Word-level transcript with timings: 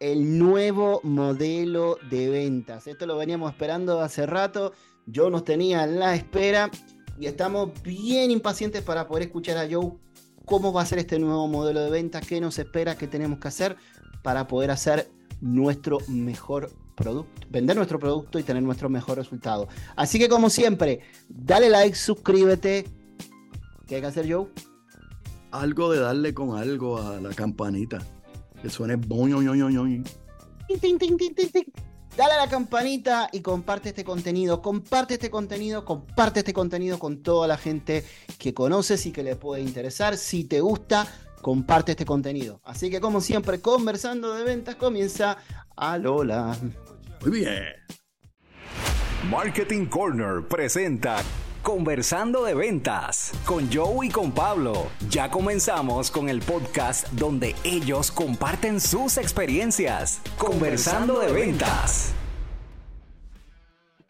el 0.00 0.38
nuevo 0.38 1.00
modelo 1.04 1.98
de 2.10 2.30
ventas. 2.30 2.86
Esto 2.86 3.06
lo 3.06 3.18
veníamos 3.18 3.52
esperando 3.52 4.00
hace 4.00 4.26
rato, 4.26 4.72
yo 5.06 5.28
nos 5.28 5.44
tenía 5.44 5.84
en 5.84 5.98
la 5.98 6.14
espera 6.14 6.70
y 7.18 7.26
estamos 7.26 7.70
bien 7.82 8.30
impacientes 8.30 8.82
para 8.82 9.06
poder 9.06 9.24
escuchar 9.24 9.58
a 9.58 9.68
Joe 9.70 9.92
cómo 10.46 10.72
va 10.72 10.82
a 10.82 10.86
ser 10.86 10.98
este 10.98 11.18
nuevo 11.18 11.46
modelo 11.48 11.80
de 11.80 11.90
ventas, 11.90 12.26
qué 12.26 12.40
nos 12.40 12.58
espera, 12.58 12.96
qué 12.96 13.06
tenemos 13.06 13.38
que 13.38 13.48
hacer 13.48 13.76
para 14.22 14.46
poder 14.46 14.70
hacer 14.70 15.10
nuestro 15.42 15.98
mejor 16.08 16.70
producto, 16.96 17.46
vender 17.50 17.76
nuestro 17.76 17.98
producto 17.98 18.38
y 18.38 18.42
tener 18.42 18.62
nuestro 18.62 18.88
mejor 18.88 19.18
resultado. 19.18 19.68
Así 19.96 20.18
que 20.18 20.30
como 20.30 20.48
siempre, 20.48 21.00
dale 21.28 21.68
like, 21.68 21.94
suscríbete. 21.94 22.86
¿Qué 23.86 23.96
hay 23.96 24.00
que 24.00 24.06
hacer, 24.06 24.32
Joe? 24.32 24.48
Algo 25.50 25.92
de 25.92 26.00
darle 26.00 26.32
con 26.32 26.56
algo 26.56 26.98
a 26.98 27.20
la 27.20 27.30
campanita. 27.30 27.98
Que 28.62 28.70
suene 28.70 28.96
boño, 28.96 29.40
Dale 32.16 32.32
a 32.34 32.36
la 32.44 32.48
campanita 32.48 33.28
y 33.32 33.40
comparte 33.40 33.90
este 33.90 34.04
contenido. 34.04 34.60
Comparte 34.60 35.14
este 35.14 35.30
contenido, 35.30 35.84
comparte 35.84 36.40
este 36.40 36.52
contenido 36.52 36.98
con 36.98 37.22
toda 37.22 37.46
la 37.46 37.56
gente 37.56 38.04
que 38.38 38.52
conoces 38.52 39.06
y 39.06 39.12
que 39.12 39.22
le 39.22 39.36
puede 39.36 39.62
interesar. 39.62 40.16
Si 40.16 40.44
te 40.44 40.60
gusta, 40.60 41.06
comparte 41.40 41.92
este 41.92 42.04
contenido. 42.04 42.60
Así 42.64 42.90
que 42.90 43.00
como 43.00 43.20
siempre, 43.20 43.60
conversando 43.60 44.34
de 44.34 44.44
ventas 44.44 44.74
comienza 44.74 45.38
a 45.76 45.98
Lola. 45.98 46.56
Muy 47.22 47.30
bien. 47.30 47.64
Marketing 49.30 49.86
Corner 49.86 50.46
presenta 50.48 51.22
Conversando 51.62 52.42
de 52.44 52.54
Ventas 52.54 53.32
con 53.44 53.70
Joe 53.70 54.06
y 54.06 54.08
con 54.08 54.32
Pablo. 54.32 54.86
Ya 55.10 55.30
comenzamos 55.30 56.10
con 56.10 56.30
el 56.30 56.40
podcast 56.40 57.06
donde 57.10 57.54
ellos 57.64 58.10
comparten 58.10 58.80
sus 58.80 59.18
experiencias. 59.18 60.22
Conversando 60.38 61.20
de 61.20 61.30
Ventas. 61.30 62.14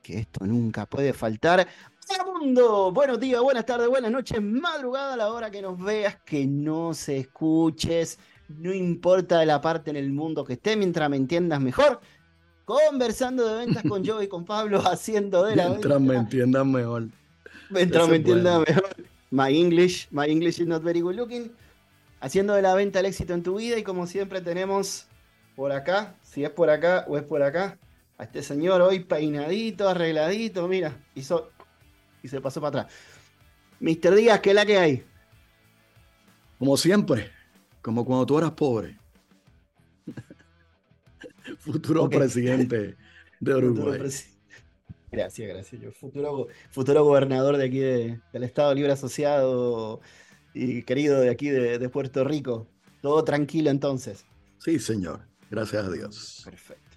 Que 0.00 0.20
esto 0.20 0.46
nunca 0.46 0.86
puede 0.86 1.12
faltar. 1.12 1.66
mundo! 2.40 2.92
Buenos 2.92 3.18
días, 3.18 3.42
buenas 3.42 3.66
tardes, 3.66 3.88
buenas 3.88 4.12
noches, 4.12 4.40
madrugada 4.40 5.14
a 5.14 5.16
la 5.16 5.32
hora 5.32 5.50
que 5.50 5.60
nos 5.60 5.76
veas, 5.76 6.18
que 6.24 6.46
no 6.46 6.94
se 6.94 7.18
escuches. 7.18 8.20
No 8.48 8.72
importa 8.72 9.44
la 9.44 9.60
parte 9.60 9.90
en 9.90 9.96
el 9.96 10.12
mundo 10.12 10.44
que 10.44 10.52
esté, 10.52 10.76
mientras 10.76 11.10
me 11.10 11.16
entiendas 11.16 11.60
mejor 11.60 12.00
conversando 12.64 13.48
de 13.48 13.66
ventas 13.66 13.82
con 13.82 14.04
Joe 14.06 14.24
y 14.24 14.28
con 14.28 14.44
Pablo, 14.44 14.80
haciendo 14.86 15.44
de 15.44 15.56
la 15.56 15.68
Mientras 15.70 16.00
me 16.00 16.14
entiendan 16.14 16.70
mejor. 16.70 17.08
Mientras 17.70 18.08
me 18.08 18.16
entiendan 18.16 18.64
mejor. 18.66 18.96
My 19.30 19.56
English, 19.56 20.08
my 20.10 20.26
English 20.26 20.60
is 20.60 20.66
not 20.66 20.82
very 20.82 21.00
good 21.00 21.14
looking. 21.14 21.52
Haciendo 22.20 22.54
de 22.54 22.62
la 22.62 22.74
venta 22.74 23.00
el 23.00 23.06
éxito 23.06 23.32
en 23.32 23.42
tu 23.42 23.56
vida 23.56 23.78
y 23.78 23.82
como 23.82 24.06
siempre 24.06 24.40
tenemos 24.40 25.06
por 25.56 25.72
acá, 25.72 26.14
si 26.22 26.44
es 26.44 26.50
por 26.50 26.68
acá 26.68 27.04
o 27.08 27.16
es 27.16 27.22
por 27.22 27.42
acá, 27.42 27.78
a 28.18 28.24
este 28.24 28.42
señor 28.42 28.82
hoy 28.82 29.00
peinadito, 29.00 29.88
arregladito, 29.88 30.68
mira, 30.68 30.96
hizo 31.14 31.50
y 32.22 32.28
se 32.28 32.40
pasó 32.40 32.60
para 32.60 32.80
atrás. 32.80 32.94
Mister 33.78 34.14
Díaz, 34.14 34.40
¿qué 34.40 34.50
es 34.50 34.54
la 34.54 34.66
que 34.66 34.76
hay? 34.76 35.04
Como 36.58 36.76
siempre, 36.76 37.30
como 37.80 38.04
cuando 38.04 38.26
tú 38.26 38.38
eras 38.38 38.50
pobre. 38.52 38.98
futuro 41.58 42.08
presidente 42.08 42.96
de 43.38 43.54
Uruguay. 43.54 44.00
Gracias, 45.10 45.48
gracias. 45.48 45.80
Yo, 45.80 45.92
futuro, 45.92 46.48
futuro 46.70 47.04
gobernador 47.04 47.56
de 47.56 47.64
aquí 47.64 47.78
del 47.78 48.42
Estado 48.42 48.74
Libre 48.74 48.92
Asociado 48.92 50.00
y 50.54 50.82
querido 50.82 51.20
de 51.20 51.30
aquí 51.30 51.48
de, 51.48 51.88
Puerto 51.88 52.24
Rico. 52.24 52.66
Todo 53.02 53.24
tranquilo 53.24 53.70
entonces. 53.70 54.24
Sí, 54.58 54.78
señor. 54.78 55.20
Gracias 55.50 55.84
a 55.84 55.90
Dios. 55.90 56.42
Perfecto. 56.44 56.96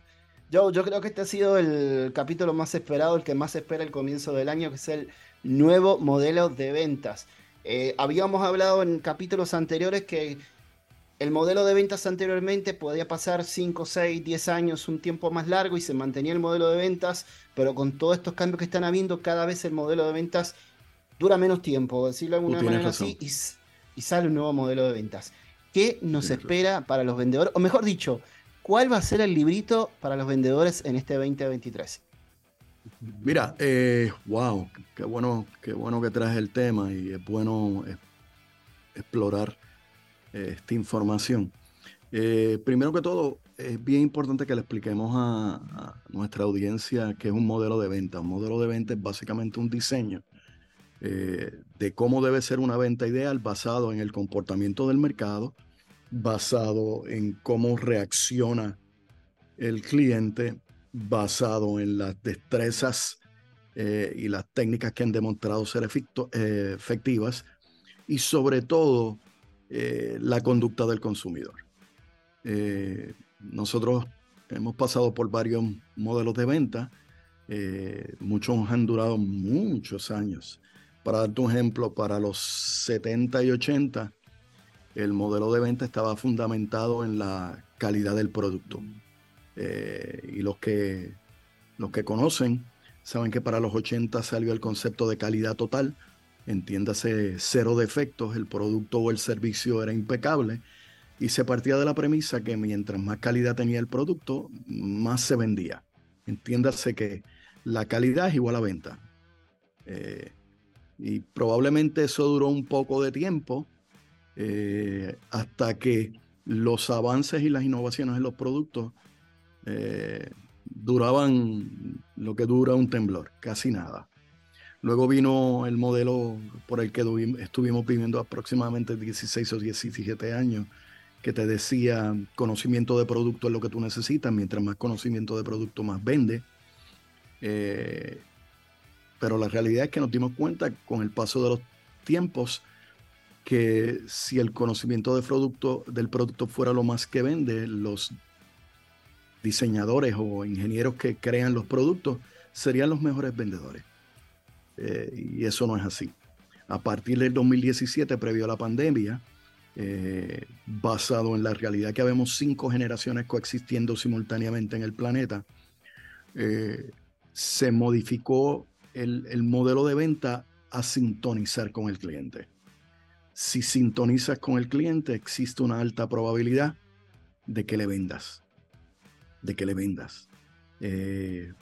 Yo, 0.52 0.72
yo 0.72 0.84
creo 0.84 1.02
que 1.02 1.08
este 1.08 1.22
ha 1.22 1.25
sido 1.25 1.58
el 1.58 2.11
capítulo 2.14 2.53
más 2.53 2.75
esperado, 2.75 3.16
el 3.16 3.23
que 3.23 3.34
más 3.34 3.56
espera 3.56 3.84
el 3.84 3.91
comienzo 3.91 4.34
del 4.34 4.50
año, 4.50 4.69
que 4.69 4.75
es 4.75 4.88
el 4.89 5.09
nuevo 5.44 5.97
modelo 5.97 6.50
de 6.50 6.72
ventas. 6.72 7.28
Eh, 7.63 7.95
habíamos 7.97 8.45
hablado 8.45 8.84
en 8.84 9.00
capítulos 9.00 9.53
anteriores 9.53 10.03
que 10.03 10.38
el 11.19 11.31
modelo 11.31 11.66
de 11.66 11.74
ventas 11.74 12.06
anteriormente 12.06 12.74
podía 12.74 13.07
pasar 13.07 13.44
5, 13.44 13.85
6, 13.85 14.24
10 14.24 14.47
años, 14.50 14.88
un 14.88 15.00
tiempo 15.00 15.31
más 15.31 15.47
largo 15.47 15.78
y 15.78 15.81
se 15.81 15.94
mantenía 15.94 16.34
el 16.34 16.40
modelo 16.40 16.69
de 16.69 16.78
ventas, 16.78 17.25
pero 17.56 17.75
con 17.75 17.97
todos 17.97 18.18
estos 18.18 18.34
cambios 18.34 18.57
que 18.57 18.66
están 18.66 18.84
habiendo, 18.84 19.22
cada 19.22 19.46
vez 19.46 19.63
el 19.66 19.74
modelo 19.74 20.06
de 20.06 20.13
ventas 20.13 20.56
dura 21.19 21.38
menos 21.38 21.62
tiempo, 21.62 22.07
decirlo 22.07 22.35
de 22.35 22.40
alguna 22.40 22.62
manera 22.62 22.90
así, 22.90 23.18
y, 23.19 24.01
sale 24.01 24.28
un 24.28 24.34
nuevo 24.34 24.53
modelo 24.53 24.85
de 24.85 24.94
ventas. 24.94 25.31
¿Qué 25.72 26.00
nos 26.01 26.29
espera 26.29 26.81
para 26.81 27.03
los 27.03 27.16
vendedores? 27.16 27.53
O 27.56 27.59
mejor 27.59 27.85
dicho, 27.85 28.22
¿cuál 28.62 28.91
va 28.91 28.97
a 28.97 29.01
ser 29.01 29.22
el 29.22 29.34
librito 29.34 29.91
para 30.01 30.16
los 30.16 30.28
vendedores 30.28 30.84
en 30.85 30.95
este 30.95 31.16
2023? 31.16 32.01
Mira, 33.22 33.56
eh, 33.59 34.12
wow, 34.25 34.69
qué 34.95 35.03
bueno, 35.03 35.45
qué 35.62 35.74
bueno 35.74 36.01
que 36.01 36.09
traes 36.09 36.35
el 36.38 36.50
tema 36.50 36.91
y 36.91 37.13
es 37.13 37.24
bueno 37.24 37.85
eh, 37.88 37.95
explorar 38.95 39.57
esta 40.33 40.73
información. 40.73 41.51
Eh, 42.11 42.59
primero 42.63 42.91
que 42.91 43.01
todo, 43.01 43.39
es 43.57 43.83
bien 43.83 44.01
importante 44.01 44.45
que 44.45 44.55
le 44.55 44.61
expliquemos 44.61 45.11
a, 45.16 45.99
nuestra 46.09 46.44
audiencia 46.44 47.16
que 47.17 47.29
es 47.29 47.33
un 47.33 47.45
modelo 47.45 47.79
de 47.79 47.88
venta. 47.88 48.19
Un 48.19 48.27
modelo 48.27 48.59
de 48.59 48.67
venta 48.67 48.94
es 48.94 49.01
básicamente 49.01 49.59
un 49.59 49.69
diseño 49.69 50.23
eh, 51.01 51.51
de 51.79 51.94
cómo 51.94 52.23
debe 52.23 52.41
ser 52.41 52.59
una 52.59 52.77
venta 52.77 53.07
ideal 53.07 53.39
basado 53.39 53.91
en 53.91 53.99
el 53.99 54.11
comportamiento 54.11 54.88
del 54.88 54.97
mercado, 54.97 55.55
basado 56.11 57.07
en 57.07 57.33
cómo 57.41 57.77
reacciona 57.77 58.77
el 59.57 59.81
cliente, 59.81 60.59
basado 60.91 61.79
en 61.79 61.97
las 61.97 62.21
destrezas 62.21 63.17
eh, 63.75 64.13
y 64.15 64.27
las 64.27 64.45
técnicas 64.53 64.94
que 64.94 65.01
han 65.01 65.11
demostrado 65.11 65.65
ser 65.65 65.83
efectivas 65.83 67.44
y 68.05 68.19
sobre 68.19 68.61
todo 68.61 69.17
eh, 69.75 70.19
la 70.22 70.39
conducta 70.41 70.85
del 70.85 71.00
consumidor. 71.00 71.56
Eh, 72.44 73.16
nosotros 73.39 74.06
hemos 74.50 74.75
pasado 74.75 75.16
por 75.16 75.31
varios 75.31 75.63
modelos 75.95 76.35
de 76.35 76.45
venta, 76.45 76.91
eh, 77.47 78.13
muchos 78.19 78.69
han 78.69 78.85
durado 78.85 79.17
muchos 79.17 80.12
años. 80.12 80.62
Para 81.03 81.22
darte 81.22 81.41
un 81.41 81.50
ejemplo, 81.50 81.91
para 81.95 82.19
los 82.19 82.38
70 82.38 83.44
y 83.45 83.50
80, 83.50 84.13
el 84.94 85.12
modelo 85.12 85.51
de 85.51 85.62
venta 85.62 85.85
estaba 85.85 86.16
fundamentado 86.17 87.03
en 87.03 87.17
la 87.17 87.66
calidad 87.79 88.16
del 88.16 88.29
producto. 88.29 88.79
y 89.56 90.44
los 90.44 90.59
que, 90.59 91.16
los 91.79 91.89
que 91.89 92.03
conocen 92.03 92.63
saben 93.01 93.31
que 93.31 93.41
para 93.41 93.59
los 93.59 93.73
80 93.73 94.22
salió 94.22 94.53
el 94.53 94.59
concepto 94.59 95.09
de 95.09 95.17
calidad 95.17 95.56
total, 95.56 95.95
entiéndase 96.46 97.36
cero 97.40 97.76
defectos, 97.76 98.36
el 98.36 98.46
producto 98.46 99.00
o 99.00 99.12
el 99.12 99.18
servicio 99.18 99.81
era 99.81 99.94
impecable 99.94 100.62
y 101.20 101.30
se 101.30 101.46
partía 101.46 101.78
de 101.78 101.86
la 101.86 101.94
premisa 101.94 102.44
que 102.44 102.58
mientras 102.58 103.00
más 103.00 103.18
calidad 103.20 103.56
tenía 103.56 103.80
el 103.80 103.88
producto, 103.88 104.50
más 104.68 105.22
se 105.22 105.36
vendía. 105.36 105.84
Entiéndase 106.26 106.96
que 106.96 107.24
la 107.64 107.86
calidad 107.86 108.28
es 108.28 108.36
igual 108.36 108.56
a 108.56 108.59
venta. 108.59 109.00
Eh, 109.86 110.31
y 110.98 111.20
probablemente 111.20 112.06
eso 112.06 112.26
duró 112.26 112.48
un 112.48 112.66
poco 112.66 113.02
de 113.04 113.12
tiempo 113.12 113.68
eh, 114.36 115.18
hasta 115.31 115.78
que 115.78 116.14
los 116.46 116.90
avances 116.90 117.42
y 117.42 117.50
las 117.50 117.64
innovaciones 117.64 118.18
en 118.18 118.24
los 118.24 118.34
productos 118.34 118.94
eh, 119.66 120.30
duraban 120.66 122.04
lo 122.16 122.36
que 122.36 122.46
dura 122.46 122.75
un 122.75 122.90
temblor, 122.90 123.31
casi 123.40 123.72
nada. 123.72 124.10
Luego 124.83 125.07
vino 125.07 125.66
el 125.66 125.77
modelo 125.77 126.38
por 126.67 126.81
el 126.81 126.91
que 126.91 127.05
estuvimos 127.39 127.85
viviendo 127.85 128.19
aproximadamente 128.19 128.97
16 128.97 129.53
o 129.53 129.57
17 129.57 130.33
años, 130.33 130.67
que 131.21 131.31
te 131.31 131.47
decía 131.47 132.13
conocimiento 132.35 132.99
de 132.99 133.05
producto 133.05 133.47
es 133.47 133.53
lo 133.53 133.61
que 133.61 133.69
tú 133.69 133.79
necesitas, 133.79 134.33
mientras 134.33 134.61
más 134.61 134.75
conocimiento 134.75 135.38
de 135.38 135.44
producto 135.45 135.83
más 135.83 136.03
vende. 136.03 136.44
Eh, 137.39 138.19
pero 139.21 139.38
la 139.38 139.47
realidad 139.47 139.85
es 139.85 139.89
que 139.89 140.01
nos 140.01 140.12
dimos 140.12 140.33
cuenta 140.35 140.69
con 140.86 141.01
el 141.01 141.12
paso 141.12 141.41
de 141.41 141.50
los 141.51 141.59
tiempos 142.03 142.62
que 143.45 144.01
si 144.07 144.39
el 144.39 144.51
conocimiento 144.51 145.15
de 145.15 145.21
producto, 145.21 145.86
del 145.88 146.09
producto 146.09 146.45
fuera 146.45 146.74
lo 146.74 146.83
más 146.83 147.07
que 147.07 147.21
vende, 147.21 147.68
los 147.68 148.12
diseñadores 149.44 150.15
o 150.18 150.44
ingenieros 150.44 150.95
que 150.95 151.15
crean 151.15 151.53
los 151.53 151.65
productos 151.65 152.18
serían 152.51 152.89
los 152.89 153.01
mejores 153.01 153.33
vendedores. 153.33 153.86
Eh, 154.78 155.36
y 155.38 155.46
eso 155.46 155.68
no 155.68 155.78
es 155.78 155.84
así. 155.84 156.12
A 156.68 156.80
partir 156.80 157.20
del 157.20 157.34
2017, 157.34 158.18
previo 158.18 158.46
a 158.46 158.48
la 158.48 158.58
pandemia, 158.58 159.22
eh, 159.75 160.46
basado 160.66 161.36
en 161.36 161.44
la 161.44 161.54
realidad 161.54 161.94
que 161.94 162.02
habemos 162.02 162.38
cinco 162.38 162.70
generaciones 162.70 163.25
coexistiendo 163.25 163.96
simultáneamente 163.96 164.75
en 164.75 164.84
el 164.84 164.94
planeta, 164.94 165.46
eh, 166.36 166.92
se 167.31 167.72
modificó 167.72 168.68
el, 168.94 169.25
el, 169.30 169.44
modelo 169.44 169.86
de 169.86 169.96
venta 169.96 170.46
a 170.70 170.84
sintonizar 170.84 171.72
con 171.72 171.90
el 171.90 172.00
cliente. 172.00 172.48
Si 173.34 173.62
sintonizas 173.62 174.40
con 174.40 174.58
el 174.58 174.70
cliente, 174.70 175.16
existe 175.16 175.64
una 175.64 175.80
alta 175.80 176.08
probabilidad 176.08 176.75
de 177.48 177.66
que 177.66 177.78
le 177.78 177.88
vendas. 177.88 178.44
de 179.42 179.56
que 179.56 179.66
le 179.66 179.74
vendas. 179.74 180.30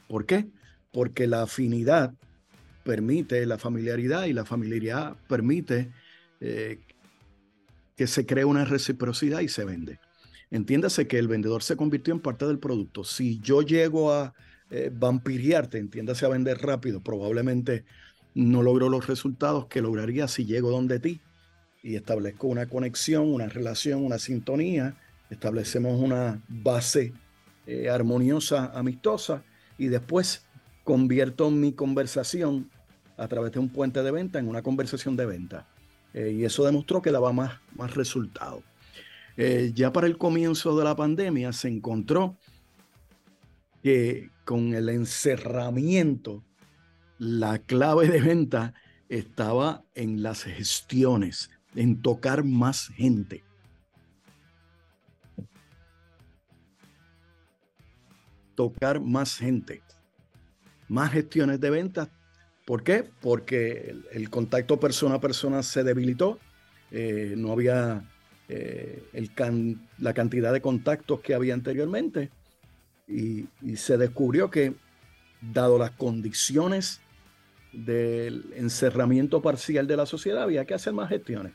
¿Por 0.07 0.25
qué? 0.27 0.47
Porque 0.91 1.25
la 1.25 1.43
afinidad 1.43 2.13
permite 2.83 3.45
la 3.45 3.57
familiaridad 3.57 4.25
y 4.25 4.33
la 4.33 4.45
familiaridad 4.45 5.15
permite 5.27 5.91
eh, 6.39 6.79
que 7.95 8.07
se 8.07 8.25
cree 8.25 8.45
una 8.45 8.65
reciprocidad 8.65 9.41
y 9.41 9.47
se 9.47 9.65
vende. 9.65 9.99
Entiéndase 10.49 11.07
que 11.07 11.17
el 11.17 11.27
vendedor 11.27 11.63
se 11.63 11.77
convirtió 11.77 12.13
en 12.13 12.19
parte 12.19 12.45
del 12.45 12.59
producto. 12.59 13.03
Si 13.03 13.39
yo 13.39 13.61
llego 13.61 14.11
a 14.11 14.33
eh, 14.69 14.91
vampiriarte, 14.93 15.77
entiéndase 15.77 16.25
a 16.25 16.29
vender 16.29 16.57
rápido, 16.59 17.01
probablemente 17.01 17.85
no 18.33 18.61
logro 18.63 18.89
los 18.89 19.07
resultados 19.07 19.67
que 19.67 19.81
lograría 19.81 20.27
si 20.27 20.45
llego 20.45 20.71
donde 20.71 20.99
ti 20.99 21.21
y 21.83 21.95
establezco 21.95 22.47
una 22.47 22.67
conexión, 22.67 23.33
una 23.33 23.47
relación, 23.47 24.03
una 24.03 24.19
sintonía, 24.19 24.95
establecemos 25.29 25.99
una 25.99 26.41
base 26.47 27.13
eh, 27.65 27.89
armoniosa, 27.89 28.71
amistosa, 28.73 29.43
y 29.77 29.87
después 29.87 30.45
convierto 30.91 31.49
mi 31.49 31.71
conversación 31.71 32.69
a 33.15 33.25
través 33.29 33.53
de 33.53 33.59
un 33.59 33.69
puente 33.69 34.03
de 34.03 34.11
venta 34.11 34.39
en 34.39 34.49
una 34.49 34.61
conversación 34.61 35.15
de 35.15 35.25
venta. 35.25 35.65
Eh, 36.13 36.35
y 36.35 36.43
eso 36.43 36.65
demostró 36.65 37.01
que 37.01 37.11
daba 37.11 37.31
más, 37.31 37.61
más 37.77 37.95
resultado. 37.95 38.61
Eh, 39.37 39.71
ya 39.73 39.93
para 39.93 40.05
el 40.07 40.17
comienzo 40.17 40.77
de 40.77 40.83
la 40.83 40.93
pandemia 40.93 41.53
se 41.53 41.69
encontró 41.69 42.35
que 43.81 44.31
con 44.43 44.73
el 44.73 44.89
encerramiento, 44.89 46.43
la 47.17 47.59
clave 47.59 48.09
de 48.09 48.19
venta 48.19 48.73
estaba 49.07 49.85
en 49.95 50.21
las 50.21 50.43
gestiones, 50.43 51.51
en 51.73 52.01
tocar 52.01 52.43
más 52.43 52.89
gente. 52.89 53.45
Tocar 58.55 58.99
más 58.99 59.37
gente, 59.37 59.81
más 60.91 61.11
gestiones 61.11 61.61
de 61.61 61.69
ventas. 61.69 62.09
¿Por 62.65 62.83
qué? 62.83 63.09
Porque 63.21 63.95
el, 64.11 64.29
contacto 64.29 64.79
persona 64.79 65.15
a 65.15 65.21
persona 65.21 65.63
se 65.63 65.83
debilitó, 65.83 66.37
eh, 66.91 67.33
no 67.37 67.53
había 67.53 68.03
eh, 68.49 69.01
la 69.97 70.13
cantidad 70.13 70.51
de 70.51 70.61
contactos 70.61 71.21
que 71.21 71.33
había 71.33 71.53
anteriormente 71.53 72.29
y, 73.07 73.47
y 73.61 73.77
se 73.77 73.97
descubrió 73.97 74.49
que, 74.49 74.73
dado 75.41 75.79
las 75.79 75.91
condiciones 75.91 76.99
del 77.71 78.53
encerramiento 78.55 79.41
parcial 79.41 79.87
de 79.87 79.97
la 79.97 80.05
sociedad, 80.05 80.43
había 80.43 80.65
que 80.65 80.73
hacer 80.73 80.93
más 80.93 81.09
gestiones 81.09 81.53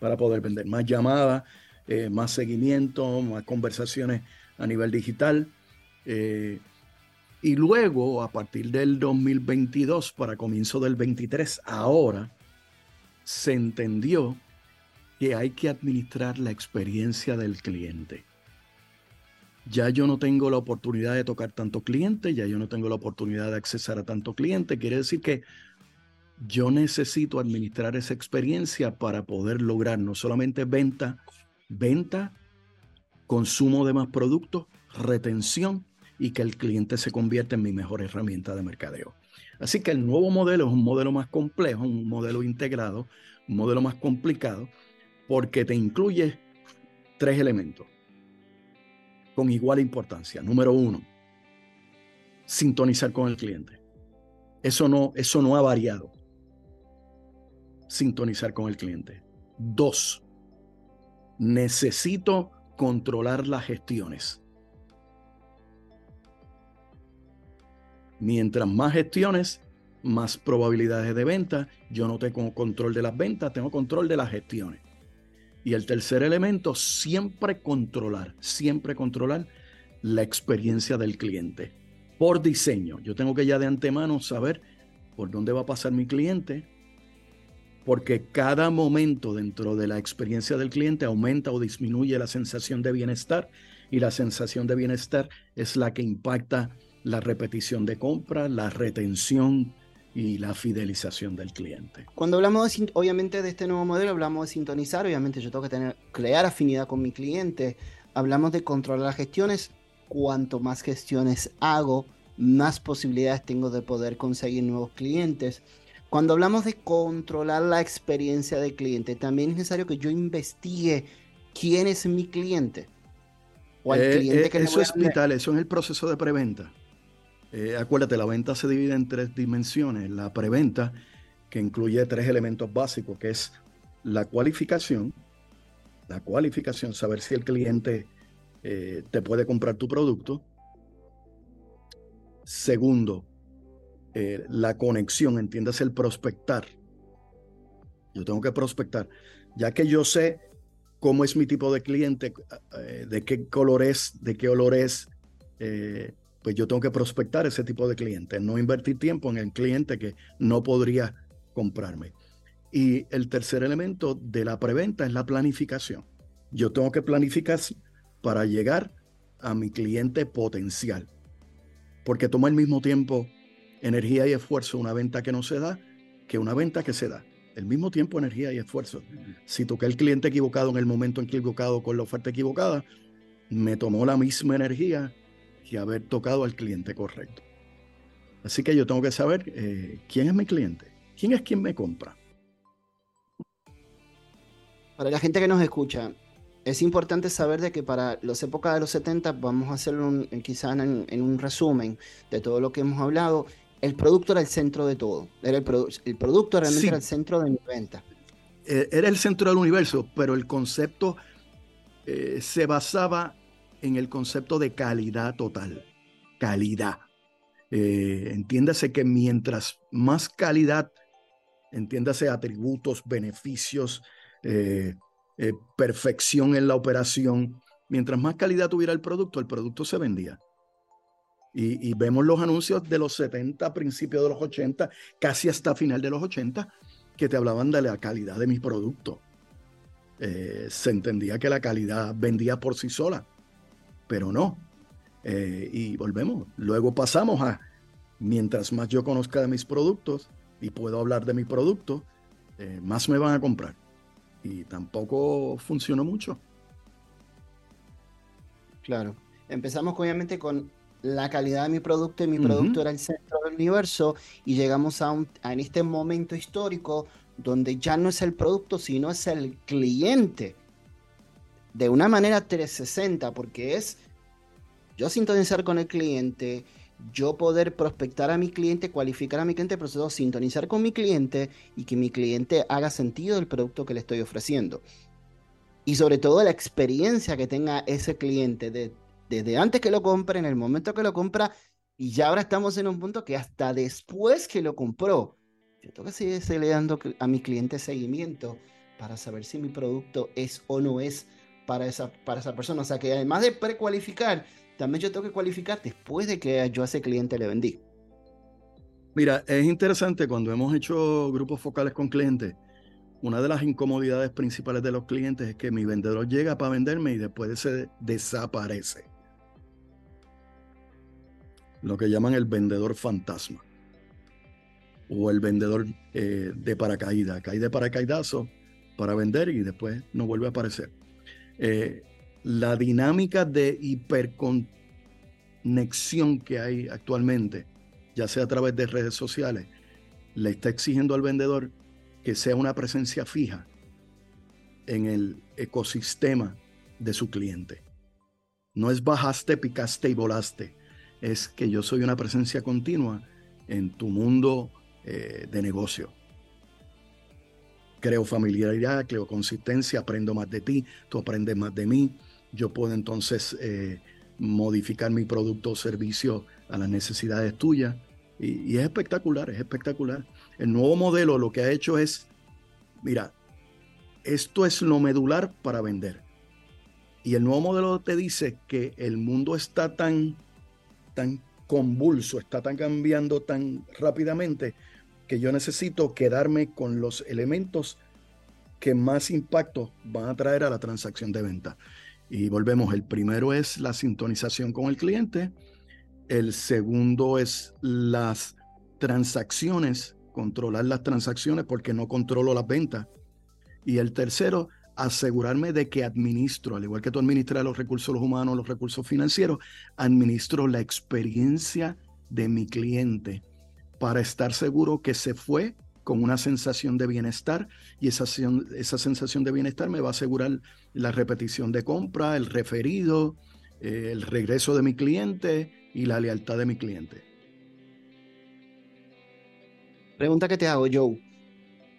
para 0.00 0.16
poder 0.16 0.40
vender. 0.40 0.66
Más 0.66 0.84
llamadas, 0.84 1.44
eh, 1.86 2.10
más 2.10 2.32
seguimiento, 2.32 3.22
más 3.22 3.44
conversaciones 3.44 4.22
a 4.58 4.66
nivel 4.66 4.90
digital. 4.90 5.46
Eh, 6.04 6.58
y 7.42 7.56
luego, 7.56 8.22
a 8.22 8.30
partir 8.30 8.70
del 8.70 9.00
2022, 9.00 10.12
para 10.12 10.36
comienzo 10.36 10.78
del 10.78 10.94
23, 10.94 11.60
ahora 11.64 12.30
se 13.24 13.52
entendió 13.52 14.36
que 15.18 15.34
hay 15.34 15.50
que 15.50 15.68
administrar 15.68 16.38
la 16.38 16.52
experiencia 16.52 17.36
del 17.36 17.60
cliente. 17.60 18.24
Ya 19.68 19.90
yo 19.90 20.06
no 20.06 20.18
tengo 20.18 20.50
la 20.50 20.56
oportunidad 20.56 21.14
de 21.14 21.24
tocar 21.24 21.50
tanto 21.50 21.82
cliente, 21.82 22.32
ya 22.32 22.46
yo 22.46 22.60
no 22.60 22.68
tengo 22.68 22.88
la 22.88 22.94
oportunidad 22.94 23.50
de 23.50 23.56
accesar 23.56 23.98
a 23.98 24.04
tanto 24.04 24.34
cliente. 24.34 24.78
Quiere 24.78 24.96
decir 24.98 25.20
que 25.20 25.42
yo 26.46 26.70
necesito 26.70 27.40
administrar 27.40 27.96
esa 27.96 28.14
experiencia 28.14 28.98
para 28.98 29.24
poder 29.24 29.62
lograr 29.62 29.98
no 29.98 30.14
solamente 30.14 30.64
venta, 30.64 31.18
venta, 31.68 32.32
consumo 33.26 33.84
de 33.84 33.94
más 33.94 34.08
productos, 34.08 34.66
retención 34.94 35.84
y 36.18 36.30
que 36.32 36.42
el 36.42 36.56
cliente 36.56 36.96
se 36.96 37.10
convierta 37.10 37.56
en 37.56 37.62
mi 37.62 37.72
mejor 37.72 38.02
herramienta 38.02 38.54
de 38.54 38.62
mercadeo. 38.62 39.14
Así 39.58 39.80
que 39.80 39.90
el 39.90 40.04
nuevo 40.06 40.30
modelo 40.30 40.66
es 40.66 40.72
un 40.72 40.82
modelo 40.82 41.12
más 41.12 41.28
complejo, 41.28 41.82
un 41.82 42.08
modelo 42.08 42.42
integrado, 42.42 43.08
un 43.48 43.56
modelo 43.56 43.80
más 43.80 43.94
complicado, 43.96 44.68
porque 45.28 45.64
te 45.64 45.74
incluye 45.74 46.38
tres 47.18 47.38
elementos 47.38 47.86
con 49.34 49.50
igual 49.50 49.78
importancia. 49.78 50.42
Número 50.42 50.72
uno, 50.72 51.02
sintonizar 52.44 53.12
con 53.12 53.28
el 53.28 53.36
cliente. 53.36 53.80
Eso 54.62 54.88
no, 54.88 55.12
eso 55.16 55.42
no 55.42 55.56
ha 55.56 55.62
variado 55.62 56.12
sintonizar 57.92 58.54
con 58.54 58.70
el 58.70 58.76
cliente. 58.78 59.22
Dos, 59.58 60.24
necesito 61.38 62.50
controlar 62.76 63.46
las 63.46 63.66
gestiones. 63.66 64.41
Mientras 68.22 68.68
más 68.68 68.92
gestiones, 68.92 69.60
más 70.04 70.38
probabilidades 70.38 71.12
de 71.12 71.24
venta. 71.24 71.66
Yo 71.90 72.06
no 72.06 72.20
tengo 72.20 72.54
control 72.54 72.94
de 72.94 73.02
las 73.02 73.16
ventas, 73.16 73.52
tengo 73.52 73.72
control 73.72 74.06
de 74.06 74.16
las 74.16 74.30
gestiones. 74.30 74.80
Y 75.64 75.74
el 75.74 75.86
tercer 75.86 76.22
elemento, 76.22 76.76
siempre 76.76 77.60
controlar, 77.60 78.36
siempre 78.38 78.94
controlar 78.94 79.48
la 80.02 80.22
experiencia 80.22 80.96
del 80.98 81.18
cliente. 81.18 81.72
Por 82.16 82.42
diseño, 82.42 83.00
yo 83.00 83.16
tengo 83.16 83.34
que 83.34 83.44
ya 83.44 83.58
de 83.58 83.66
antemano 83.66 84.20
saber 84.20 84.62
por 85.16 85.28
dónde 85.28 85.50
va 85.50 85.62
a 85.62 85.66
pasar 85.66 85.90
mi 85.90 86.06
cliente, 86.06 86.64
porque 87.84 88.28
cada 88.30 88.70
momento 88.70 89.34
dentro 89.34 89.74
de 89.74 89.88
la 89.88 89.98
experiencia 89.98 90.56
del 90.56 90.70
cliente 90.70 91.06
aumenta 91.06 91.50
o 91.50 91.58
disminuye 91.58 92.16
la 92.20 92.28
sensación 92.28 92.82
de 92.82 92.92
bienestar 92.92 93.48
y 93.90 93.98
la 93.98 94.12
sensación 94.12 94.68
de 94.68 94.76
bienestar 94.76 95.28
es 95.56 95.74
la 95.74 95.92
que 95.92 96.02
impacta 96.02 96.70
la 97.04 97.20
repetición 97.20 97.86
de 97.86 97.98
compra, 97.98 98.48
la 98.48 98.70
retención 98.70 99.72
y 100.14 100.38
la 100.38 100.54
fidelización 100.54 101.36
del 101.36 101.52
cliente. 101.52 102.06
Cuando 102.14 102.36
hablamos 102.36 102.76
obviamente 102.92 103.42
de 103.42 103.48
este 103.48 103.66
nuevo 103.66 103.84
modelo, 103.84 104.10
hablamos 104.10 104.48
de 104.48 104.52
sintonizar, 104.54 105.06
obviamente 105.06 105.40
yo 105.40 105.50
tengo 105.50 105.62
que 105.62 105.70
tener, 105.70 105.96
crear 106.12 106.44
afinidad 106.44 106.86
con 106.86 107.00
mi 107.00 107.12
cliente, 107.12 107.76
hablamos 108.14 108.52
de 108.52 108.62
controlar 108.62 109.06
las 109.06 109.16
gestiones, 109.16 109.70
cuanto 110.08 110.60
más 110.60 110.82
gestiones 110.82 111.50
hago, 111.60 112.06
más 112.36 112.80
posibilidades 112.80 113.44
tengo 113.44 113.70
de 113.70 113.82
poder 113.82 114.16
conseguir 114.16 114.62
nuevos 114.64 114.90
clientes. 114.92 115.62
Cuando 116.10 116.34
hablamos 116.34 116.64
de 116.64 116.74
controlar 116.74 117.62
la 117.62 117.80
experiencia 117.80 118.58
del 118.58 118.74
cliente, 118.74 119.16
también 119.16 119.50
es 119.50 119.56
necesario 119.56 119.86
que 119.86 119.96
yo 119.96 120.10
investigue 120.10 121.06
quién 121.58 121.86
es 121.86 122.04
mi 122.04 122.26
cliente. 122.26 122.86
O 123.84 123.94
al 123.94 124.02
eh, 124.02 124.18
cliente 124.18 124.46
eh, 124.46 124.50
que 124.50 124.58
eso 124.58 124.80
es 124.80 124.92
vital, 124.94 125.32
eso 125.32 125.52
es 125.52 125.58
el 125.58 125.66
proceso 125.66 126.08
de 126.08 126.16
preventa. 126.16 126.70
Eh, 127.52 127.76
acuérdate, 127.76 128.16
la 128.16 128.24
venta 128.24 128.54
se 128.54 128.66
divide 128.66 128.94
en 128.94 129.08
tres 129.08 129.34
dimensiones. 129.34 130.10
La 130.10 130.32
preventa, 130.32 130.92
que 131.50 131.60
incluye 131.60 132.04
tres 132.06 132.26
elementos 132.28 132.72
básicos, 132.72 133.18
que 133.18 133.30
es 133.30 133.52
la 134.02 134.24
cualificación, 134.24 135.12
la 136.08 136.20
cualificación, 136.20 136.94
saber 136.94 137.20
si 137.20 137.34
el 137.34 137.44
cliente 137.44 138.06
te 138.62 139.22
puede 139.22 139.44
comprar 139.44 139.74
tu 139.74 139.88
producto. 139.88 140.40
Segundo, 142.44 143.24
eh, 144.14 144.44
la 144.50 144.76
conexión, 144.76 145.38
entiendas 145.38 145.80
el 145.80 145.92
prospectar. 145.92 146.66
Yo 148.14 148.24
tengo 148.24 148.40
que 148.40 148.52
prospectar. 148.52 149.08
Ya 149.56 149.72
que 149.72 149.86
yo 149.86 150.04
sé 150.04 150.38
cómo 151.00 151.24
es 151.24 151.34
mi 151.34 151.46
tipo 151.46 151.72
de 151.72 151.80
cliente, 151.80 152.34
eh, 152.78 153.06
de 153.08 153.24
qué 153.24 153.48
color 153.48 153.82
es, 153.82 154.22
de 154.22 154.36
qué 154.36 154.48
olor 154.48 154.74
es, 154.74 155.08
eh, 155.60 156.14
pues 156.42 156.54
yo 156.54 156.66
tengo 156.66 156.80
que 156.80 156.90
prospectar 156.90 157.46
ese 157.46 157.64
tipo 157.64 157.88
de 157.88 157.94
cliente, 157.94 158.40
no 158.40 158.58
invertir 158.58 158.98
tiempo 158.98 159.30
en 159.30 159.38
el 159.38 159.52
cliente 159.52 159.98
que 159.98 160.14
no 160.38 160.62
podría 160.62 161.14
comprarme. 161.54 162.12
Y 162.72 163.06
el 163.10 163.28
tercer 163.28 163.62
elemento 163.62 164.14
de 164.14 164.44
la 164.44 164.58
preventa 164.58 165.06
es 165.06 165.12
la 165.12 165.26
planificación. 165.26 166.04
Yo 166.50 166.72
tengo 166.72 166.90
que 166.90 167.02
planificar 167.02 167.60
para 168.22 168.44
llegar 168.44 168.94
a 169.40 169.54
mi 169.54 169.70
cliente 169.70 170.26
potencial, 170.26 171.08
porque 172.04 172.28
toma 172.28 172.48
el 172.48 172.54
mismo 172.54 172.80
tiempo 172.80 173.26
energía 173.82 174.26
y 174.26 174.32
esfuerzo 174.32 174.78
una 174.78 174.92
venta 174.92 175.22
que 175.22 175.32
no 175.32 175.42
se 175.42 175.58
da 175.58 175.78
que 176.32 176.38
una 176.38 176.54
venta 176.54 176.82
que 176.82 176.94
se 176.94 177.08
da. 177.08 177.24
El 177.54 177.66
mismo 177.66 177.90
tiempo, 177.90 178.18
energía 178.18 178.52
y 178.54 178.56
esfuerzo. 178.56 179.02
Si 179.44 179.66
toqué 179.66 179.84
el 179.84 179.98
cliente 179.98 180.28
equivocado 180.28 180.70
en 180.70 180.78
el 180.78 180.86
momento 180.86 181.20
en 181.20 181.26
que 181.26 181.36
equivocado 181.36 181.82
con 181.82 181.98
la 181.98 182.02
oferta 182.02 182.30
equivocada, 182.30 182.86
me 183.50 183.76
tomó 183.76 184.06
la 184.06 184.16
misma 184.16 184.56
energía 184.56 185.12
haber 185.80 186.02
tocado 186.02 186.44
al 186.44 186.54
cliente 186.54 186.94
correcto. 186.94 187.42
Así 188.44 188.62
que 188.62 188.74
yo 188.74 188.86
tengo 188.86 189.00
que 189.00 189.12
saber 189.12 189.52
eh, 189.54 190.00
quién 190.08 190.26
es 190.28 190.34
mi 190.34 190.44
cliente, 190.44 190.86
quién 191.18 191.32
es 191.32 191.42
quien 191.42 191.62
me 191.62 191.74
compra. 191.74 192.16
Para 194.96 195.10
la 195.10 195.18
gente 195.18 195.40
que 195.40 195.48
nos 195.48 195.62
escucha, 195.62 196.12
es 196.64 196.82
importante 196.82 197.30
saber 197.30 197.60
de 197.60 197.72
que 197.72 197.82
para 197.82 198.18
las 198.22 198.42
épocas 198.42 198.74
de 198.74 198.80
los 198.80 198.90
70, 198.90 199.32
vamos 199.32 199.68
a 199.70 199.74
hacerlo 199.74 200.08
un, 200.08 200.26
quizá 200.42 200.72
en, 200.72 201.06
en, 201.08 201.22
un 201.22 201.38
resumen 201.38 201.98
de 202.30 202.40
todo 202.40 202.60
lo 202.60 202.72
que 202.72 202.82
hemos 202.82 203.00
hablado, 203.00 203.46
el 203.80 203.94
producto 203.94 204.32
era 204.32 204.40
el 204.40 204.46
centro 204.46 204.86
de 204.86 204.96
todo. 204.96 205.28
Era 205.42 205.58
el, 205.58 205.64
el 206.04 206.16
producto 206.16 206.60
realmente 206.60 206.86
era 206.86 206.96
el 206.96 207.02
centro 207.02 207.40
de 207.40 207.50
mi 207.50 207.58
venta. 207.66 208.04
Eh, 208.64 208.88
era 208.92 209.08
el 209.08 209.16
centro 209.16 209.50
del 209.50 209.58
universo, 209.58 210.06
pero 210.14 210.34
el 210.34 210.46
concepto 210.46 211.16
eh, 212.06 212.38
se 212.40 212.66
basaba 212.66 213.34
en 213.82 213.96
el 213.96 214.08
concepto 214.08 214.58
de 214.58 214.74
calidad 214.74 215.34
total. 215.34 215.84
Calidad. 216.38 216.98
Eh, 217.70 218.30
entiéndase 218.32 218.92
que 218.92 219.02
mientras 219.02 219.80
más 219.90 220.28
calidad, 220.28 220.92
entiéndase 221.72 222.28
atributos, 222.28 223.02
beneficios, 223.04 224.02
eh, 224.42 224.94
eh, 225.38 225.52
perfección 225.76 226.54
en 226.54 226.68
la 226.68 226.74
operación, 226.74 227.62
mientras 227.88 228.20
más 228.20 228.34
calidad 228.34 228.68
tuviera 228.68 228.92
el 228.92 229.00
producto, 229.00 229.40
el 229.40 229.46
producto 229.46 229.84
se 229.84 229.98
vendía. 229.98 230.38
Y, 231.54 231.92
vemos 231.92 232.24
los 232.24 232.40
anuncios 232.40 232.82
de 232.82 232.98
los 232.98 233.12
70, 233.12 233.74
principios 233.74 234.22
de 234.22 234.30
los 234.30 234.40
80, 234.40 234.88
casi 235.20 235.50
hasta 235.50 235.74
final 235.74 236.00
de 236.00 236.08
los 236.08 236.22
80, 236.22 236.66
que 237.14 237.28
te 237.28 237.36
hablaban 237.36 237.70
de 237.70 237.82
la 237.82 237.98
calidad 237.98 238.36
de 238.36 238.46
mi 238.46 238.58
producto. 238.58 239.20
Se 240.18 240.90
entendía 240.90 241.38
que 241.38 241.50
la 241.50 241.60
calidad 241.60 242.14
vendía 242.16 242.58
por 242.58 242.74
sí 242.74 242.88
sola, 242.88 243.26
pero 244.12 244.30
no. 244.30 244.58
Eh, 245.24 245.70
y 245.72 245.96
volvemos. 245.96 246.46
Luego 246.58 246.94
pasamos 246.94 247.40
a, 247.40 247.60
mientras 248.18 248.70
más 248.70 248.86
yo 248.88 249.02
conozca 249.02 249.40
de 249.40 249.48
mis 249.48 249.64
productos 249.64 250.28
y 250.60 250.68
puedo 250.68 251.00
hablar 251.00 251.24
de 251.24 251.32
mi 251.32 251.44
producto, 251.44 252.02
eh, 252.58 252.78
más 252.82 253.08
me 253.08 253.16
van 253.16 253.32
a 253.32 253.40
comprar. 253.40 253.74
Y 254.44 254.64
tampoco 254.64 255.56
funcionó 255.56 256.04
mucho. 256.04 256.36
Claro. 258.82 259.16
Empezamos 259.48 259.98
obviamente 259.98 260.38
con 260.38 260.70
la 261.00 261.30
calidad 261.30 261.62
de 261.62 261.70
mi 261.70 261.80
producto 261.80 262.24
y 262.24 262.26
mi 262.26 262.38
producto 262.38 262.82
era 262.82 262.90
el 262.90 262.98
centro 262.98 263.38
del 263.46 263.54
universo 263.54 264.14
y 264.44 264.56
llegamos 264.56 265.00
a, 265.00 265.10
un, 265.10 265.26
a 265.40 265.54
en 265.54 265.60
este 265.60 265.82
momento 265.82 266.36
histórico 266.36 267.06
donde 267.38 267.78
ya 267.78 267.96
no 267.96 268.10
es 268.10 268.20
el 268.20 268.34
producto, 268.34 268.78
sino 268.78 269.10
es 269.10 269.26
el 269.26 269.56
cliente. 269.64 270.54
De 271.74 271.88
una 271.88 272.08
manera 272.08 272.46
360, 272.46 273.32
porque 273.32 273.76
es 273.76 273.98
yo 274.96 275.08
sintonizar 275.08 275.64
con 275.64 275.78
el 275.78 275.86
cliente, 275.86 276.64
yo 277.12 277.36
poder 277.36 277.74
prospectar 277.74 278.30
a 278.30 278.38
mi 278.38 278.50
cliente, 278.50 278.90
cualificar 278.90 279.40
a 279.40 279.44
mi 279.44 279.54
cliente, 279.54 279.76
pero 279.76 279.88
sobre 279.88 280.10
sintonizar 280.14 280.68
con 280.68 280.82
mi 280.82 280.92
cliente 280.92 281.50
y 281.76 281.84
que 281.84 281.96
mi 281.96 282.10
cliente 282.10 282.64
haga 282.68 282.90
sentido 282.90 283.36
del 283.36 283.48
producto 283.48 283.84
que 283.84 283.94
le 283.94 284.00
estoy 284.00 284.20
ofreciendo. 284.20 284.82
Y 285.84 285.96
sobre 285.96 286.18
todo 286.18 286.42
la 286.44 286.50
experiencia 286.50 287.36
que 287.36 287.46
tenga 287.46 287.80
ese 287.80 288.16
cliente 288.16 288.70
de, 288.70 288.92
desde 289.28 289.56
antes 289.56 289.80
que 289.80 289.90
lo 289.90 290.02
compre, 290.02 290.38
en 290.38 290.44
el 290.44 290.54
momento 290.54 290.94
que 290.94 291.02
lo 291.02 291.12
compra, 291.12 291.52
y 291.96 292.10
ya 292.10 292.28
ahora 292.28 292.42
estamos 292.42 292.76
en 292.78 292.86
un 292.86 293.00
punto 293.00 293.24
que 293.24 293.36
hasta 293.36 293.72
después 293.74 294.46
que 294.46 294.62
lo 294.62 294.76
compró, 294.76 295.36
yo 295.82 295.92
tengo 295.92 296.06
que 296.06 296.40
seguir 296.40 296.68
dando 296.68 296.98
a 297.18 297.26
mi 297.26 297.40
cliente 297.40 297.78
seguimiento 297.78 298.56
para 298.98 299.16
saber 299.16 299.44
si 299.44 299.58
mi 299.58 299.68
producto 299.68 300.28
es 300.36 300.62
o 300.68 300.80
no 300.80 301.00
es 301.00 301.26
para 301.72 301.86
esa, 301.86 302.12
para 302.12 302.40
esa 302.40 302.54
persona. 302.54 302.82
O 302.82 302.84
sea 302.84 302.98
que 302.98 303.14
además 303.14 303.40
de 303.40 303.52
precualificar, 303.52 304.44
también 304.76 305.00
yo 305.00 305.10
tengo 305.10 305.24
que 305.24 305.32
cualificar 305.32 305.80
después 305.82 306.26
de 306.26 306.38
que 306.38 306.70
yo 306.70 306.82
a 306.82 306.84
ese 306.84 307.00
cliente 307.00 307.38
le 307.38 307.46
vendí. 307.46 307.80
Mira, 309.14 309.42
es 309.46 309.64
interesante 309.64 310.28
cuando 310.28 310.52
hemos 310.52 310.74
hecho 310.74 311.32
grupos 311.32 311.60
focales 311.62 311.94
con 311.94 312.08
clientes. 312.08 312.54
Una 313.22 313.40
de 313.40 313.48
las 313.48 313.62
incomodidades 313.62 314.28
principales 314.28 314.82
de 314.82 314.92
los 314.92 315.04
clientes 315.04 315.48
es 315.48 315.54
que 315.54 315.70
mi 315.70 315.86
vendedor 315.86 316.28
llega 316.28 316.58
para 316.58 316.72
venderme 316.72 317.12
y 317.12 317.16
después 317.16 317.58
se 317.58 317.88
desaparece. 318.00 319.04
Lo 321.80 321.96
que 321.96 322.10
llaman 322.10 322.34
el 322.34 322.44
vendedor 322.44 322.94
fantasma 322.94 323.64
o 325.08 325.30
el 325.30 325.40
vendedor 325.40 325.86
eh, 326.12 326.52
de 326.54 326.76
paracaídas. 326.76 327.40
Cae 327.40 327.58
de 327.58 327.70
paracaídazo 327.70 328.46
para 328.98 329.14
vender 329.14 329.48
y 329.48 329.60
después 329.60 330.02
no 330.12 330.26
vuelve 330.26 330.44
a 330.44 330.50
aparecer. 330.50 330.90
Eh, 331.58 332.02
la 332.42 332.76
dinámica 332.76 333.44
de 333.44 333.78
hiperconexión 333.80 336.40
que 336.40 336.58
hay 336.58 336.88
actualmente, 336.88 337.66
ya 338.14 338.28
sea 338.28 338.44
a 338.44 338.48
través 338.48 338.74
de 338.74 338.86
redes 338.86 339.14
sociales, 339.14 339.66
le 340.34 340.50
está 340.50 340.68
exigiendo 340.68 341.14
al 341.14 341.22
vendedor 341.22 341.70
que 342.22 342.34
sea 342.34 342.56
una 342.56 342.74
presencia 342.74 343.24
fija 343.24 343.66
en 344.86 345.06
el 345.06 345.42
ecosistema 345.56 346.56
de 346.98 347.12
su 347.12 347.30
cliente. 347.30 347.82
No 348.74 348.90
es 348.90 349.04
bajaste, 349.04 349.56
picaste 349.56 350.08
y 350.08 350.14
volaste. 350.14 350.74
Es 351.20 351.48
que 351.48 351.68
yo 351.68 351.82
soy 351.82 352.02
una 352.02 352.16
presencia 352.16 352.62
continua 352.62 353.22
en 353.68 353.90
tu 353.90 354.08
mundo 354.08 354.72
eh, 355.04 355.46
de 355.50 355.62
negocio. 355.62 356.12
Creo 358.02 358.24
familiaridad, 358.24 359.06
creo 359.06 359.28
consistencia, 359.28 360.00
aprendo 360.00 360.34
más 360.34 360.50
de 360.50 360.60
ti, 360.60 360.84
tú 361.08 361.18
aprendes 361.18 361.56
más 361.56 361.72
de 361.72 361.86
mí. 361.86 362.10
Yo 362.50 362.74
puedo 362.74 362.94
entonces 362.94 363.56
eh, 363.60 364.00
modificar 364.40 365.12
mi 365.12 365.24
producto 365.24 365.70
o 365.70 365.76
servicio 365.76 366.44
a 366.68 366.78
las 366.78 366.88
necesidades 366.88 367.56
tuyas. 367.56 367.94
Y, 368.40 368.76
es 368.76 368.82
espectacular, 368.82 369.50
es 369.50 369.58
espectacular. 369.60 370.26
El 370.58 370.72
nuevo 370.72 370.96
modelo 370.96 371.38
lo 371.38 371.52
que 371.52 371.60
ha 371.60 371.70
hecho 371.70 371.96
es, 371.96 372.26
mira, 373.04 373.32
esto 374.24 374.66
es 374.66 374.82
lo 374.82 374.98
medular 374.98 375.52
para 375.62 375.80
vender. 375.80 376.22
Y 377.22 377.36
el 377.36 377.44
nuevo 377.44 377.60
modelo 377.60 378.00
te 378.00 378.16
dice 378.16 378.58
que 378.66 378.94
el 378.96 379.16
mundo 379.16 379.54
está 379.54 379.94
tan, 379.94 380.34
tan 381.14 381.40
convulso, 381.68 382.40
está 382.40 382.62
tan 382.62 382.76
cambiando 382.76 383.42
tan 383.42 383.86
rápidamente 384.00 384.74
que 385.32 385.40
yo 385.40 385.50
necesito 385.50 386.12
quedarme 386.12 386.74
con 386.74 387.00
los 387.00 387.24
elementos 387.26 387.96
que 388.78 388.94
más 388.94 389.30
impacto 389.30 389.90
van 390.04 390.28
a 390.28 390.36
traer 390.36 390.62
a 390.62 390.68
la 390.68 390.78
transacción 390.78 391.32
de 391.32 391.40
venta. 391.40 391.78
Y 392.28 392.50
volvemos, 392.50 392.92
el 392.92 393.02
primero 393.02 393.54
es 393.54 393.78
la 393.78 393.94
sintonización 393.94 394.74
con 394.74 394.90
el 394.90 394.98
cliente, 394.98 395.50
el 396.28 396.52
segundo 396.52 397.38
es 397.38 397.72
las 397.80 398.56
transacciones, 398.98 400.16
controlar 400.34 400.84
las 400.84 401.02
transacciones 401.02 401.64
porque 401.64 401.94
no 401.94 402.08
controlo 402.08 402.52
las 402.52 402.66
ventas. 402.66 403.06
Y 403.86 403.96
el 403.96 404.12
tercero, 404.12 404.68
asegurarme 404.96 405.72
de 405.72 405.88
que 405.88 406.04
administro, 406.04 406.76
al 406.76 406.84
igual 406.84 407.00
que 407.00 407.10
tú 407.10 407.20
administras 407.20 407.64
los 407.64 407.78
recursos 407.78 408.14
humanos, 408.14 408.54
los 408.54 408.68
recursos 408.68 409.08
financieros, 409.08 409.60
administro 409.96 410.68
la 410.68 410.80
experiencia 410.80 411.96
de 412.28 412.50
mi 412.50 412.66
cliente 412.66 413.42
para 414.02 414.20
estar 414.20 414.52
seguro 414.52 415.00
que 415.00 415.14
se 415.14 415.32
fue 415.32 415.76
con 416.02 416.24
una 416.24 416.36
sensación 416.36 416.98
de 416.98 417.06
bienestar 417.06 417.68
y 418.00 418.08
esa, 418.08 418.24
esa 418.76 418.98
sensación 418.98 419.44
de 419.44 419.52
bienestar 419.52 419.88
me 419.88 420.00
va 420.00 420.08
a 420.08 420.10
asegurar 420.10 420.60
la 420.92 421.12
repetición 421.12 421.70
de 421.70 421.84
compra, 421.84 422.36
el 422.36 422.46
referido, 422.46 423.36
eh, 423.80 424.08
el 424.10 424.22
regreso 424.22 424.74
de 424.74 424.82
mi 424.82 424.96
cliente 424.96 425.70
y 425.94 426.06
la 426.06 426.18
lealtad 426.18 426.58
de 426.58 426.66
mi 426.66 426.74
cliente. 426.74 427.22
Pregunta 430.18 430.48
que 430.48 430.58
te 430.58 430.66
hago, 430.66 430.88
Joe. 430.92 431.22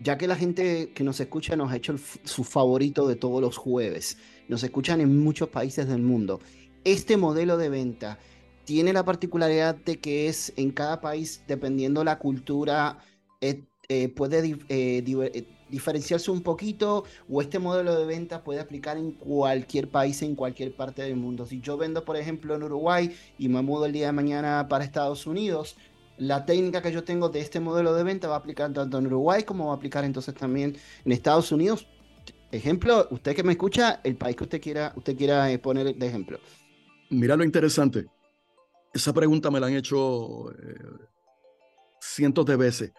Ya 0.02 0.18
que 0.18 0.28
la 0.28 0.36
gente 0.36 0.92
que 0.94 1.06
nos 1.06 1.22
escucha 1.22 1.56
nos 1.56 1.72
ha 1.72 1.78
hecho 1.78 1.96
su 2.26 2.44
favorito 2.44 3.08
de 3.08 3.16
todos 3.16 3.40
los 3.40 3.56
jueves, 3.56 4.18
nos 4.50 4.62
escuchan 4.62 5.00
en 5.00 5.24
muchos 5.24 5.48
países 5.48 5.88
del 5.88 6.02
mundo. 6.02 6.42
Este 6.84 7.16
modelo 7.16 7.56
de 7.56 7.70
venta 7.70 8.20
tiene 8.66 8.94
la 8.94 9.04
particularidad 9.04 9.76
de 9.76 10.00
que 10.00 10.28
es 10.28 10.54
en 10.56 10.72
cada 10.72 11.02
país, 11.02 11.44
dependiendo 11.48 12.04
la 12.04 12.20
cultura, 12.20 13.00
eh, 13.42 13.64
eh, 13.90 14.10
puede 14.10 14.58
eh, 14.70 15.46
diferenciarse 15.70 16.32
un 16.32 16.42
poquito 16.42 17.04
o 17.30 17.42
este 17.42 17.60
modelo 17.60 17.98
de 17.98 18.06
venta 18.06 18.44
puede 18.44 18.62
aplicar 18.62 18.98
en 18.98 19.12
cualquier 19.12 19.90
país, 19.90 20.22
en 20.22 20.36
cualquier 20.36 20.74
parte 20.76 21.02
del 21.02 21.16
mundo. 21.16 21.46
Si 21.46 21.60
yo 21.60 21.78
vendo, 21.78 22.06
por 22.06 22.16
ejemplo, 22.16 22.56
en 22.56 22.64
Uruguay 22.64 23.14
y 23.38 23.50
me 23.50 23.62
mudo 23.62 23.86
el 23.86 23.92
día 23.92 24.08
de 24.08 24.12
mañana 24.14 24.68
para 24.70 24.86
Estados 24.86 25.28
Unidos, 25.28 25.76
la 26.18 26.46
técnica 26.46 26.82
que 26.82 26.92
yo 26.92 27.04
tengo 27.04 27.30
de 27.30 27.42
este 27.42 27.60
modelo 27.60 27.94
de 27.94 28.04
venta 28.04 28.28
va 28.28 28.36
a 28.36 28.38
aplicar 28.38 28.72
tanto 28.72 28.98
en 28.98 29.08
Uruguay 29.08 29.44
como 29.44 29.68
va 29.68 29.74
a 29.74 29.76
aplicar 29.76 30.06
entonces 30.06 30.34
también 30.34 30.78
en 31.04 31.12
Estados 31.12 31.52
Unidos. 31.52 31.88
Ejemplo, 32.52 33.08
usted 33.10 33.36
que 33.36 33.44
me 33.44 33.54
escucha, 33.54 34.00
el 34.04 34.16
país 34.16 34.36
que 34.36 34.44
usted 34.44 34.62
quiera, 34.62 34.94
usted 34.96 35.18
quiera 35.18 35.50
poner 35.62 35.96
de 35.96 36.08
ejemplo. 36.08 36.40
Mira 37.10 37.36
lo 37.36 37.44
interesante. 37.44 38.06
Esa 38.94 39.12
pregunta 39.12 39.50
me 39.50 39.60
la 39.60 39.68
han 39.68 39.74
hecho 39.74 40.52
eh, 40.52 40.76
cientos 42.00 42.46
de 42.46 42.56
veces. 42.56 42.94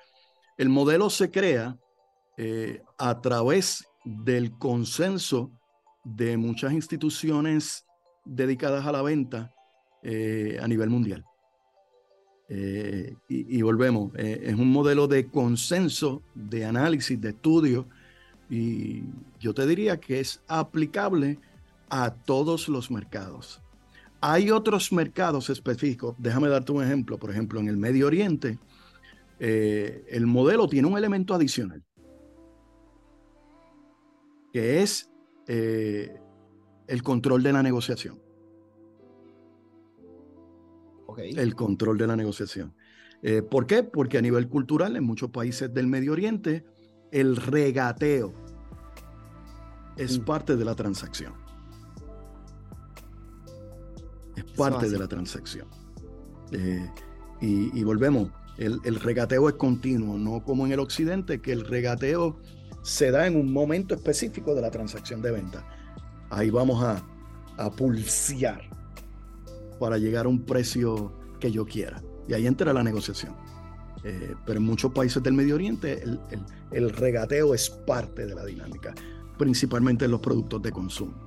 El 0.59 0.69
modelo 0.69 1.09
se 1.09 1.31
crea 1.31 1.79
eh, 2.37 2.83
a 2.99 3.21
través 3.21 3.87
del 4.05 4.59
consenso 4.59 5.53
de 6.03 6.37
muchas 6.37 6.73
instituciones 6.73 7.87
dedicadas 8.25 8.85
a 8.87 8.93
la 8.93 9.03
venta 9.03 9.55
eh, 10.03 10.59
a 10.61 10.67
nivel 10.67 10.91
mundial. 10.91 11.25
y, 13.29 13.63
volvemos, 13.63 14.13
es 14.17 14.55
un 14.55 14.71
modelo 14.71 15.09
de 15.09 15.31
consenso, 15.31 16.23
de 16.35 16.67
análisis, 16.67 17.19
de 17.19 17.31
estudio, 17.31 17.89
y 18.51 19.03
yo 19.41 19.55
te 19.55 19.67
diría 19.67 19.99
que 19.99 20.21
es 20.21 20.43
aplicable 20.47 21.39
a 21.89 22.11
todos 22.13 22.69
los 22.69 22.91
mercados. 22.91 23.64
Hay 24.27 24.51
otros 24.51 24.91
mercados 24.91 25.51
específicos. 25.51 26.17
Déjame 26.19 26.49
darte 26.49 26.73
un 26.73 26.83
ejemplo. 26.83 27.19
Por 27.19 27.31
ejemplo, 27.31 27.61
en 27.61 27.69
el 27.69 27.77
Medio 27.77 28.07
Oriente, 28.07 28.59
eh, 29.39 30.03
el 30.09 30.27
modelo 30.27 30.67
tiene 30.67 30.89
un 30.89 30.97
elemento 30.97 31.35
adicional, 31.35 31.85
que 34.51 34.81
es 34.81 35.13
eh, 35.47 36.19
el 36.87 37.03
control 37.03 37.43
de 37.43 37.53
la 37.53 37.63
negociación. 37.63 38.19
el 41.19 41.55
control 41.55 41.99
de 41.99 42.07
la 42.07 42.17
negociación. 42.17 42.75
Eh, 43.23 43.43
¿Por 43.43 43.67
qué? 43.67 43.85
Porque 43.85 44.19
a 44.19 44.23
nivel 44.23 44.49
cultural, 44.49 44.97
en 44.97 45.05
muchos 45.05 45.31
países 45.31 45.73
del 45.73 45.87
Medio 45.87 46.13
Oriente, 46.13 46.65
el 47.13 47.37
regateo 47.37 48.33
es 49.99 50.19
mm. 50.19 50.25
parte 50.25 50.57
de 50.57 50.65
la 50.65 50.75
transacción. 50.75 51.44
Parte 54.57 54.89
de 54.89 54.99
la 54.99 55.09
transacción. 55.09 55.67
Eh, 56.53 56.91
y, 57.41 57.83
volvemos, 57.85 58.31
el, 58.57 58.81
el, 58.85 59.01
regateo 59.01 59.49
es 59.49 59.57
continuo, 59.57 60.19
no 60.19 60.43
como 60.43 60.65
en 60.65 60.73
el 60.73 60.81
occidente, 60.81 61.41
que 61.41 61.53
el 61.53 61.67
regateo 61.67 62.39
se 62.83 63.11
da 63.11 63.27
en 63.27 63.37
un 63.37 63.53
momento 63.53 63.95
específico 63.95 64.55
de 64.55 64.63
la 64.63 64.71
transacción 64.71 65.21
de 65.21 65.31
venta. 65.31 65.67
Ahí 66.31 66.51
vamos 66.51 66.83
a, 66.83 67.05
a 67.57 67.71
pulsear 67.71 68.63
para 69.79 69.99
llegar 69.99 70.27
a 70.27 70.29
un 70.29 70.41
precio 70.41 71.13
que 71.41 71.51
yo 71.51 71.67
quiera. 71.67 72.03
Y 72.29 72.35
ahí 72.35 72.47
entra 72.47 72.73
la 72.73 72.83
negociación. 72.83 73.35
Eh, 74.03 74.35
pero 74.45 74.59
en 74.59 74.67
muchos 74.67 74.93
países 74.93 75.23
del 75.23 75.33
Medio 75.33 75.55
Oriente 75.55 76.03
el, 76.03 76.21
el, 76.71 76.91
regateo 76.91 77.55
es 77.55 77.71
parte 77.71 78.27
de 78.27 78.35
la 78.35 78.45
dinámica, 78.45 78.95
principalmente 79.39 80.05
en 80.05 80.11
los 80.11 80.21
productos 80.21 80.61
de 80.61 80.73
consumo. 80.73 81.24